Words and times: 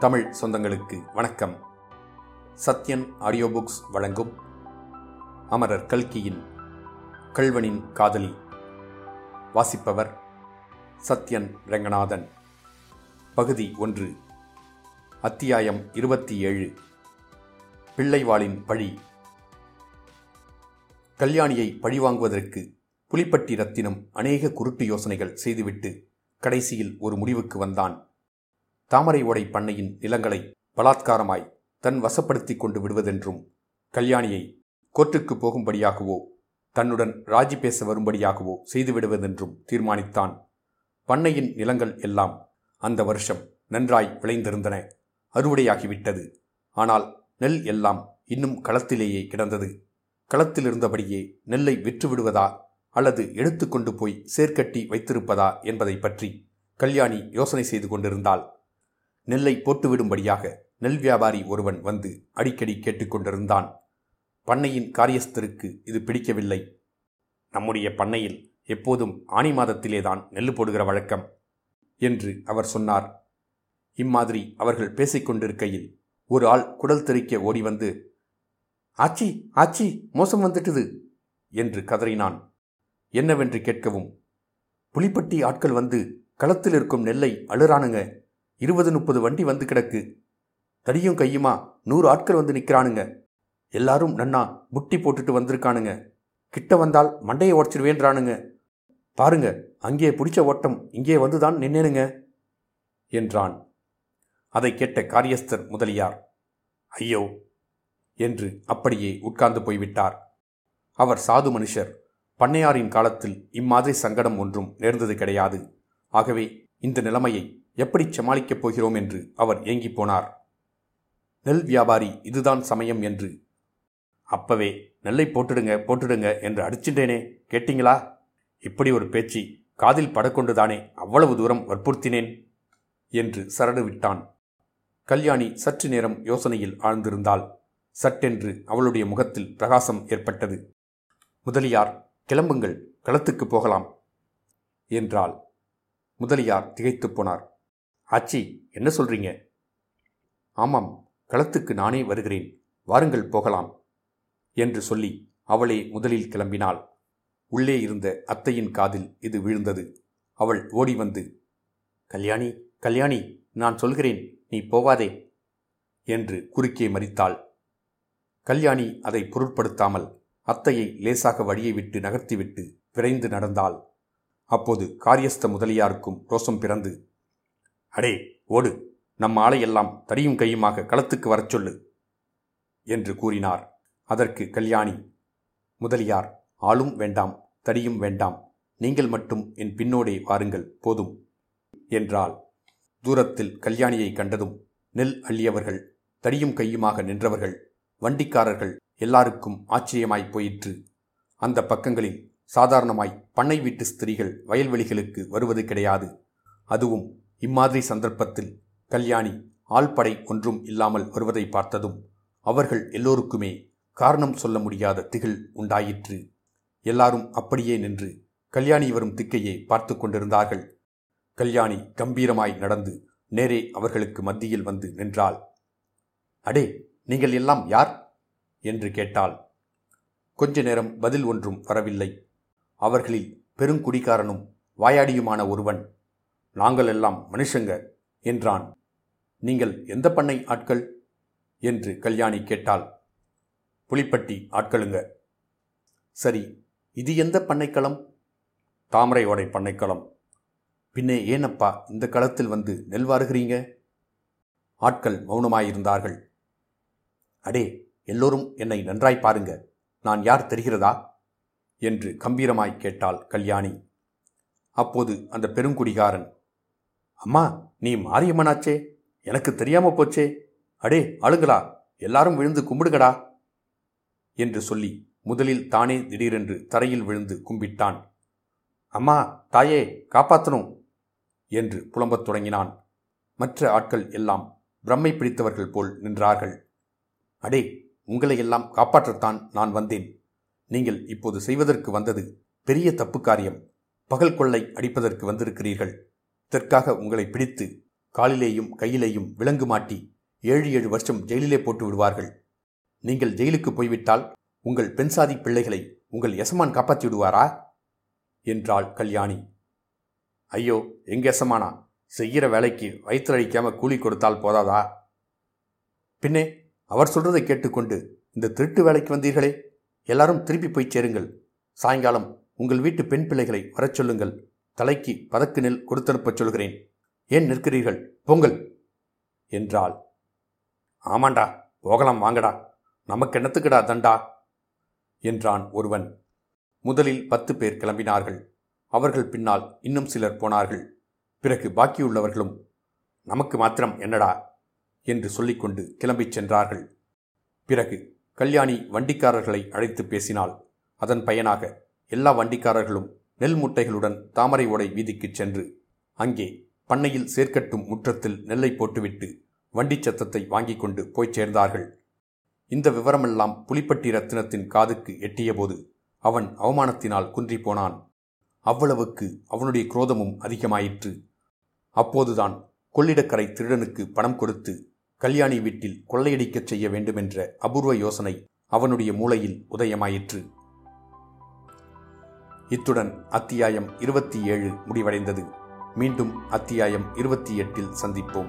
தமிழ் 0.00 0.34
சொந்தங்களுக்கு 0.40 1.12
வணக்கம். 1.14 1.56
Sathyan 2.66 3.08
audio 3.18 3.46
books 3.46 3.90
வழங்கும் 3.92 4.32
அமரர் 5.50 5.86
கல்கியின் 5.86 6.42
கல்வனின் 7.32 7.92
காதலி. 7.92 8.34
வாசிப்பவர் 9.52 10.18
சத்யன் 11.08 11.54
ரங்கநாதன். 11.66 12.28
பகுதி 13.34 13.74
ஒன்று. 13.78 14.16
அத்தியாயம் 15.20 15.94
இருபத்தி 15.94 16.38
ஏழு. 16.38 16.74
பிள்ளைவாளின் 17.96 18.64
பழி. 18.66 18.98
கல்யாணியை 21.18 21.78
பழிவாங்குவதற்கு 21.82 22.78
புலிப்பட்டி 23.10 23.56
ரத்தினம் 23.56 24.08
அநேக 24.12 24.50
குருட்டு 24.50 24.84
யோசனைகள் 24.84 25.36
செய்துவிட்டு 25.36 26.08
கடைசியில் 26.38 26.96
ஒரு 26.98 27.16
முடிவுக்கு 27.16 27.58
வந்தான். 27.58 28.09
தாமரை 28.90 29.18
ஓடை 29.22 29.42
பண்ணையின் 29.54 29.90
நிலங்களை 30.02 30.38
பலாத்காரமாய் 30.78 31.44
தன் 31.84 31.98
வசப்படுத்தி 32.04 32.54
கொண்டு 32.56 32.78
விடுவதென்றும் 32.84 33.38
கல்யாணியை 33.94 34.40
கோர்ட்டுக்கு 34.94 35.34
போகும்படியாகவோ 35.42 36.16
தன்னுடன் 36.76 37.12
ராஜி 37.26 37.56
பேச 37.60 37.86
வரும்படியாகவோ 37.86 38.54
செய்துவிடுவதென்றும் 38.72 39.54
தீர்மானித்தான். 39.70 40.32
பண்ணையின் 41.08 41.50
நிலங்கள் 41.54 41.94
எல்லாம் 42.00 42.34
அந்த 42.82 43.00
வருஷம் 43.04 43.42
நன்றாய் 43.66 44.10
விளைந்திருந்தன. 44.22 44.76
அறுவடையாகிவிட்டது. 45.34 46.24
ஆனால் 46.76 47.06
நெல் 47.36 47.60
எல்லாம் 47.64 48.00
இன்னும் 48.24 48.56
களத்திலேயே 48.64 49.22
கிடந்தது. 49.26 49.68
களத்தில் 50.30 50.64
இருந்தபடியே 50.64 51.20
நெல்லை 51.44 51.74
விற்றுவிடுவதா 51.86 52.46
அல்லது 52.96 53.22
எடுத்துக்கொண்டு 53.34 53.92
போய் 53.94 54.22
சேர்க்கட்டி 54.36 54.80
வைத்திருப்பதா 54.92 55.50
என்பதை 55.62 55.96
பற்றி 55.98 56.28
கல்யாணி 56.80 57.20
யோசனை 57.30 57.64
செய்து 57.64 57.88
கொண்டிருந்தாள். 57.88 58.42
நெல்லை 59.22 59.54
போட்டுவிடும்படியாக 59.56 60.54
நெல் 60.78 60.98
வியாபாரி 60.98 61.42
ஒருவன் 61.42 61.80
வந்து 61.80 62.28
அடிக்கடி 62.32 62.74
கேட்டுக்கொண்டிருந்தான். 62.74 63.72
பண்ணையின் 64.46 64.90
காரியஸ்தருக்கு 64.98 65.80
இது 65.84 66.02
பிடிக்கவில்லை. 66.02 66.80
நம்முடைய 67.50 67.94
பண்ணையில் 67.94 68.54
எப்போதும் 68.64 69.22
ஆணி 69.26 69.50
மாதத்திலேதான் 69.50 70.26
நெல் 70.30 70.52
போடுகிற 70.52 70.84
வழக்கம் 70.84 71.24
என்று 71.96 72.42
அவர் 72.44 72.64
சொன்னார். 72.64 73.28
இம்மாதிரி 73.94 74.54
அவர்கள் 74.56 74.94
பேசிக்கொண்டிருக்கையில் 74.94 75.98
ஒரு 76.26 76.48
ஆள் 76.48 76.76
குடல் 76.76 77.02
தெறிக்க 77.02 77.40
ஓடி 77.40 77.62
வந்து 77.62 78.14
ஆச்சி 78.98 79.50
ஆச்சி 79.54 80.10
மோசம் 80.12 80.44
வந்துட்டுது 80.44 80.98
என்று 81.50 81.80
கதறினான். 81.80 82.52
என்னவென்று 83.14 83.58
கேட்கவும் 83.58 84.08
புலிப்பட்டி 84.94 85.44
ஆட்கள் 85.44 85.72
வந்து 85.72 86.24
களத்தில் 86.36 86.72
இருக்கும் 86.72 87.02
நெல்லை 87.02 87.44
அழுறானுங்க. 87.48 88.18
இருபது 88.60 88.92
முப்பது 88.92 89.20
வண்டி 89.20 89.44
வந்து 89.44 89.64
கிடக்கு. 89.66 90.00
தடியும் 90.86 91.18
கையுமா? 91.20 91.52
நூறு 91.82 92.08
ஆட்கள் 92.08 92.38
வந்து 92.40 92.52
நிற்கிறானுங்க 92.52 93.02
எல்லாரும் 93.68 94.14
நன்னா 94.18 94.42
முட்டி 94.68 94.96
போட்டுட்டு 94.96 95.32
வந்திருக்கானுங்க. 95.38 95.92
கிட்ட 96.48 96.76
வந்தால் 96.76 97.10
மண்டையை 97.22 97.54
உடச்சிடுவேன்றானுங்க 97.58 98.32
பாருங்க 99.14 99.48
அங்கே 99.78 100.10
பிடிச்ச 100.10 100.38
ஓட்டம் 100.40 100.76
இங்கே 100.90 101.16
வந்துதான் 101.16 101.56
நின்னேனுங்க 101.62 102.02
என்றான். 103.12 103.54
அதை 104.48 104.74
கேட்ட 104.74 105.00
காரியஸ்தர் 105.02 105.68
முதலியார் 105.68 106.16
ஐயோ 106.88 107.22
என்று 108.14 108.48
அப்படியே 108.66 109.10
உட்கார்ந்து 109.22 109.62
போய்விட்டார். 109.62 110.16
அவர் 110.98 111.20
சாது 111.26 111.50
மனுஷர் 111.50 111.90
பண்ணையாரின் 112.40 112.88
காலத்தில் 112.88 113.36
இம்மாதிரி 113.50 113.94
சங்கடம் 113.94 114.38
ஒன்றும் 114.38 114.68
நேர்ந்தது 114.78 115.14
கிடையாது. 115.14 115.58
ஆகவே 116.14 116.44
இந்த 116.78 117.00
நிலைமையை 117.00 117.42
எப்படி 117.80 118.04
சமாளிக்கப் 118.04 118.60
போகிறோம் 118.60 118.94
என்று 118.94 119.20
அவர் 119.36 119.60
ஏங்கிப் 119.62 119.96
போனார். 119.96 120.28
நெல் 121.42 121.64
வியாபாரி 121.64 122.10
இதுதான் 122.22 122.62
சமயம் 122.62 123.02
என்று. 123.02 123.28
அப்பவே 124.22 124.70
நெல்லை 125.00 125.24
போட்டுடுங்க 125.26 125.76
போட்டுடுங்க 125.86 126.26
என்று 126.42 126.62
அடிச்சிட்டேனே 126.62 127.18
கேட்டீங்களா? 127.50 127.94
இப்படி 128.60 128.90
ஒரு 128.90 129.08
பேச்சு 129.08 129.42
காதில் 129.74 130.14
படக்கொண்டுதானே 130.14 130.78
அவ்வளவு 130.94 131.36
தூரம் 131.36 131.62
வற்புறுத்தினேன் 131.68 132.30
என்று 133.12 133.42
சரடு 133.58 133.84
விட்டான். 133.84 134.20
கல்யாணி 135.04 135.56
சற்று 135.56 135.88
நேரம் 135.88 136.18
யோசனையில் 136.24 136.76
ஆழ்ந்திருந்தாள். 136.80 137.44
சட்டென்று 137.90 138.62
அவளுடைய 138.66 139.06
முகத்தில் 139.06 139.56
பிரகாசம் 139.56 140.02
ஏற்பட்டது. 140.08 140.56
முதலியார் 141.44 141.92
கிளம்புங்கள் 142.32 142.76
களத்துக்கு 143.04 143.44
போகலாம் 143.44 143.86
என்றாள். 144.88 145.34
முதலியார் 146.16 146.72
திகைத்துப் 146.72 147.16
போனார். 147.16 147.44
ஆச்சி 148.10 148.68
என்ன 148.70 148.88
சொல்றீங்க? 148.96 149.28
ஆமாம் 150.58 150.90
களத்துக்கு 151.30 151.72
நானே 151.72 152.00
வருகிறேன். 152.02 152.46
வாருங்கள் 152.88 153.28
போகலாம் 153.28 153.68
என்று 154.56 154.80
சொல்லி 154.80 155.10
அவளே 155.44 155.76
முதலில் 155.84 156.30
கிளம்பினாள். 156.30 156.80
உள்ளே 157.52 157.80
இருந்த 157.80 158.22
அத்தையின் 158.26 158.70
காதில் 158.70 159.16
இது 159.20 159.42
விழுந்தது. 159.42 159.84
அவள் 160.40 160.60
ஓடி 160.70 160.94
வந்து 160.94 161.22
கல்யாணி 162.06 162.48
கல்யாணி 162.78 163.20
நான் 163.52 163.78
சொல்கிறேன் 163.78 164.20
நீ 164.48 164.58
போவாதே 164.58 165.08
என்று 166.08 166.48
குறுக்கே 166.48 166.88
மறித்தாள். 166.88 167.36
கல்யாணி 168.46 168.86
அதை 169.02 169.22
பொருட்படுத்தாமல் 169.24 170.06
அத்தையை 170.48 170.86
லேசாக 170.98 171.42
வழியை 171.42 171.72
விட்டு 171.72 171.98
நகர்த்திவிட்டு 172.00 172.62
விரைந்து 172.92 173.28
நடந்தாள். 173.28 173.76
அப்போது 174.50 174.84
காரியஸ்த 175.04 175.48
முதலியாருக்கும் 175.48 176.18
ரோசம் 176.30 176.58
பிறந்து 176.58 176.92
அடே 177.94 178.12
ஓடு. 178.56 178.70
நம் 179.20 179.36
ஆளையெல்லாம் 179.36 179.90
தடியும் 180.06 180.36
கையுமாக 180.40 180.84
களத்துக்கு 180.90 181.28
வரச் 181.28 181.48
சொல்லு 181.48 181.72
என்று 182.86 183.12
கூறினார். 183.16 183.62
அதற்கு 184.10 184.44
கல்யாணி 184.50 184.94
முதலியார் 185.80 186.28
ஆளும் 186.68 186.94
வேண்டாம் 186.96 187.34
தடியும் 187.66 187.96
வேண்டாம். 187.96 188.36
நீங்கள் 188.80 189.08
மட்டும் 189.08 189.42
என் 189.54 189.74
பின்னோடே 189.78 190.14
வாருங்கள் 190.22 190.66
போதும் 190.80 191.12
என்றாள். 191.88 192.34
தூரத்தில் 193.04 193.52
கல்யாணியை 193.66 194.10
கண்டதும் 194.12 194.54
நெல் 194.94 195.16
அள்ளியவர்கள் 195.22 195.80
தடியும் 196.24 196.56
கையுமாக 196.60 197.02
நின்றவர்கள் 197.02 197.54
வண்டிக்காரர்கள் 198.02 198.72
எல்லாருக்கும் 198.96 199.58
ஆச்சரியமாய் 199.66 200.30
போயிற்று. 200.30 200.72
அந்த 201.42 201.58
பக்கங்களில் 201.64 202.18
சாதாரணமாய் 202.50 203.18
பண்ணை 203.32 203.60
வீட்டு 203.60 203.84
ஸ்திரீகள் 203.84 204.32
வயல்வெளிகளுக்கு 204.46 205.20
வருவது 205.28 205.64
கிடையாது. 205.64 206.08
அதுவும் 206.68 207.06
இம்மாதிரி 207.40 207.80
சந்தர்ப்பத்தில் 207.80 208.62
கல்யாணி 208.90 209.52
ஆள்படை 209.68 210.24
ஒன்றும் 210.24 210.64
இல்லாமல் 210.64 211.08
வருவதை 211.08 211.48
பார்த்ததும் 211.48 212.08
அவர்கள் 212.40 212.90
எல்லோருக்குமே 212.90 213.72
காரணம் 213.92 214.36
சொல்ல 214.36 214.58
முடியாத 214.58 215.02
திகில் 215.02 215.50
உண்டாயிற்று. 215.52 216.30
எல்லாரும் 216.86 217.32
அப்படியே 217.32 217.76
நின்று 217.76 218.26
கல்யாணி 218.48 218.92
வரும் 218.92 219.14
திக்கையே 219.14 219.66
பார்த்து 219.66 219.96
கொண்டிருந்தார்கள். 219.96 220.80
கல்யாணி 221.34 221.74
கம்பீரமாய் 221.74 222.56
நடந்து 222.56 223.08
நேரே 223.26 223.70
அவர்களுக்கு 223.72 224.22
மத்தியில் 224.22 224.62
வந்து 224.62 224.92
நின்றாள். 224.92 225.38
அடே 226.40 226.64
நீங்கள் 227.04 227.32
எல்லாம் 227.32 227.68
யார்? 227.68 227.92
என்று 228.64 228.90
கேட்டாள். 228.90 229.34
கொஞ்ச 230.34 230.62
நேரம் 230.62 230.98
பதில் 230.98 231.24
ஒன்றும் 231.24 231.60
வரவில்லை. 231.60 232.26
அவர்களில் 232.76 233.46
பெருங்குடிகாரனும் 233.58 234.42
வாயாடியுமான 234.78 235.48
ஒருவன் 235.48 235.80
நாங்கள் 236.50 236.86
எல்லாம் 236.86 237.28
மனுஷங்க 237.32 237.86
என்றான். 238.20 238.76
நீங்கள் 239.38 239.86
எந்த 239.86 240.12
பண்ணை 240.12 240.44
ஆட்கள்? 240.44 240.94
என்று 241.58 241.98
கல்யாணி 241.98 242.42
கேட்டாள். 242.42 243.00
புலிப்பட்டி 243.90 244.46
ஆட்களுங்க. 244.50 245.08
சரி 246.10 246.66
இது 246.92 247.16
எந்த 247.16 247.38
பண்ணைக்களம்? 247.38 248.04
தாமரை 248.88 249.24
ஓடை 249.24 249.44
பண்ணைக்களம். 249.44 250.08
பின்னே 250.92 251.24
ஏனப்பா 251.24 251.90
இந்த 251.90 252.08
களத்தில் 252.08 252.46
வந்து 252.46 252.84
நெல் 252.88 253.06
வாருகிறீங்க? 253.06 253.72
ஆட்கள் 254.76 255.26
மௌனமாயிருந்தார்கள். 255.26 256.26
அடே 257.40 257.92
எல்லோரும் 258.04 258.52
என்னை 258.56 258.82
நன்றாய் 258.82 259.20
பாருங்க. 259.20 259.66
நான் 260.02 260.22
யார் 260.22 260.46
தெரிகிறதா? 260.46 261.08
என்று 261.76 262.16
கம்பீரமாய் 262.18 262.76
கேட்டாள் 262.76 263.26
கல்யாணி. 263.26 263.88
அப்போது 264.70 265.26
அந்த 265.30 265.48
பெருங்குடிகாரன் 265.48 266.38
அம்மா 267.22 267.72
நீ 267.78 267.96
மாரியம்மனாச்சே. 267.96 268.74
எனக்கு 269.20 269.54
தெரியாம 269.54 269.88
போச்சே. 269.88 270.34
அடே 270.76 271.16
ஆளுங்களா 271.20 271.74
எல்லாரும் 271.96 272.36
விழுந்து 272.36 272.62
கும்பிடுங்கடா 272.62 273.28
என்று 274.32 274.60
சொல்லி 274.60 275.12
முதலில் 275.22 275.68
தானே 275.68 276.06
திடீரென்று 276.06 276.66
தரையில் 276.66 277.02
விழுந்து 277.02 277.42
கும்பிட்டான். 277.48 277.98
அம்மா 278.88 279.46
தாயே 279.50 280.06
காப்பாத்தணும் 280.14 280.76
என்று 281.48 281.88
புலம்பத் 281.92 282.24
தொடங்கினான். 282.24 282.86
மற்ற 283.34 283.72
ஆட்கள் 283.72 284.10
எல்லாம் 284.10 284.62
பிரம்மை 284.84 285.16
பிடித்தவர்கள் 285.16 285.70
போல் 285.70 286.02
நின்றார்கள். 286.02 286.54
அடே 287.38 287.92
உங்களை 288.04 288.38
எல்லாம் 288.38 288.72
காப்பாற்றத்தான் 288.74 289.48
நான் 289.52 289.72
வந்தேன். 289.72 290.24
நீங்கள் 290.66 291.06
இப்போது 291.06 291.40
செய்வதற்கு 291.40 291.90
வந்தது 291.90 292.44
பெரிய 292.64 292.94
தப்பு 292.94 293.20
காரியம். 293.20 293.58
பகல் 294.06 294.36
கொள்ளை 294.36 294.60
அடிப்பதற்கு 294.74 295.32
வந்திருக்கிறீர்கள். 295.32 296.09
இதற்காக 296.52 296.94
உங்களை 296.96 297.24
பிடித்து 297.26 297.84
காலிலேயும் 298.14 298.70
கையிலேயும் 298.78 299.28
விலங்கு 299.34 299.66
மாட்டி 299.66 300.18
ஏழு 300.38 300.72
ஏழு 300.72 300.88
வருஷம் 300.88 301.26
ஜெயிலிலே 301.26 301.62
போட்டு 301.62 301.84
விடுவார்கள். 301.84 302.44
நீங்கள் 302.98 303.34
ஜெயிலுக்கு 303.34 303.70
போய்விட்டால் 303.72 304.32
உங்கள் 304.60 304.94
பெண்சாதி 304.94 305.42
பிள்ளைகளை 305.42 305.80
உங்கள் 306.08 306.32
எசமான் 306.32 306.70
காப்பாற்றி 306.70 307.08
விடுவாரா 307.08 307.44
என்றாள் 308.42 308.92
கல்யாணி. 308.92 309.38
ஐயோ 310.46 310.76
எங்க 311.04 311.30
எசமானா? 311.30 311.88
செய்கிற 312.06 312.48
வேலைக்கு 312.48 313.00
வயிற்றுழிக்காம 313.06 313.76
கூலி 313.76 313.98
கொடுத்தால் 313.98 314.42
போதாதா? 314.42 314.80
பின்னே 316.18 316.44
அவர் 316.84 317.12
சொல்றதை 317.14 317.44
கேட்டுக்கொண்டு 317.44 318.26
இந்த 318.32 318.48
திருட்டு 318.48 318.82
வேலைக்கு 318.84 319.16
வந்தீர்களே. 319.16 319.50
எல்லாரும் 320.02 320.42
திருப்பி 320.42 320.70
போய் 320.70 320.90
சேருங்கள். 320.90 321.28
சாயங்காலம் 321.72 322.48
உங்கள் 322.54 322.80
வீட்டு 322.80 323.06
பெண் 323.06 323.26
பிள்ளைகளை 323.26 323.60
வரச் 323.72 323.94
சொல்லுங்கள். 323.94 324.49
தலைக்கு 324.74 325.26
பதக்கு 325.30 325.60
நெல் 325.60 325.88
கொடுத்தனுப்பச் 325.88 326.36
சொல்கிறேன். 326.36 326.94
ஏன் 327.26 327.50
நிற்கிறீர்கள்? 327.50 328.06
பொங்கல் 328.24 328.84
என்றாள். 329.46 330.00
ஆமாண்டா 331.04 331.60
போகலாம் 331.80 332.18
வாங்கடா. 332.18 332.78
நமக்கு 333.04 333.38
என்னத்துக்குடா 333.38 333.84
தண்டா? 333.84 334.26
என்றான் 335.18 335.70
ஒருவன். 335.70 336.24
முதலில் 336.80 337.28
பத்து 337.28 337.56
பேர் 337.56 337.76
கிளம்பினார்கள். 337.76 338.44
அவர்கள் 338.86 339.28
பின்னால் 339.28 339.78
இன்னும் 339.80 340.06
சிலர் 340.06 340.36
போனார்கள். 340.36 340.98
பிறகு 341.40 341.68
பாக்கியுள்ளவர்களும் 341.68 342.58
நமக்கு 343.22 343.58
மாத்திரம் 343.58 344.00
என்னடா? 344.00 344.58
என்று 345.02 345.28
சொல்லிக்கொண்டு 345.28 345.96
கிளம்பிச் 346.04 346.30
சென்றார்கள். 346.30 346.98
பிறகு 347.64 348.18
கல்யாணி 348.32 348.74
வண்டிக்காரர்களை 348.74 349.70
அழைத்து 349.70 350.04
பேசினாள். 350.04 350.64
அதன் 350.96 351.24
பயனாக 351.24 351.86
எல்லா 352.06 352.38
வண்டிக்காரர்களும் 352.38 353.19
நெல் 353.40 353.54
முட்டைகளுடன் 353.54 354.30
தாமரை 354.32 354.66
ஓடை 354.66 354.88
வீதிக்குச் 354.88 355.34
சென்று 355.34 355.82
அங்கே 356.12 356.68
பண்ணையில் 356.84 357.28
சேர்க்கட்டும் 357.36 357.86
முற்றத்தில் 357.86 358.42
நெல்லை 358.44 358.72
போட்டுவிட்டு 358.72 359.42
வண்டிச் 359.74 360.02
சத்தத்தை 360.02 360.46
வாங்கிக் 360.46 360.80
கொண்டு 360.80 361.10
போய்ச் 361.10 361.40
சேர்ந்தார்கள். 361.40 361.86
இந்த 362.66 362.90
விவரமெல்லாம் 362.90 363.64
புலிப்பட்டி 363.68 364.10
ரத்தினத்தின் 364.10 364.66
காதுக்கு 364.66 365.12
எட்டியபோது 365.12 365.84
அவன் 366.18 366.58
அவமானத்தினால் 366.58 367.30
குன்றி 367.30 367.58
போனான். 367.60 368.12
அவ்வளவுக்கு 368.60 369.40
அவனுடைய 369.46 369.86
குரோதமும் 369.94 370.34
அதிகமாயிற்று. 370.40 371.24
அப்போதுதான் 371.90 372.70
கொள்ளிடக்கரை 372.94 373.46
திருடனுக்கு 373.52 374.12
பணம் 374.12 374.36
கொடுத்து 374.36 374.92
கல்யாணி 375.16 375.60
வீட்டில் 375.60 376.04
கொள்ளையடிக்கச் 376.08 376.66
செய்ய 376.66 376.88
வேண்டுமென்ற 376.88 377.56
அபூர்வ 377.58 377.96
யோசனை 377.96 378.44
அவனுடைய 378.66 379.12
மூளையில் 379.12 379.66
உதயமாயிற்று. 379.70 380.50
இத்துடன் 382.70 383.24
அத்தியாயம் 383.30 384.00
இருபத்தி 384.00 384.46
ஏழு 384.46 384.70
முடிவடைந்தது. 384.88 385.46
மீண்டும் 385.94 386.50
அத்தியாயம் 386.50 387.16
இருபத்தி 387.16 387.56
எட்டில் 387.56 387.94
சந்திப்போம். 388.02 388.48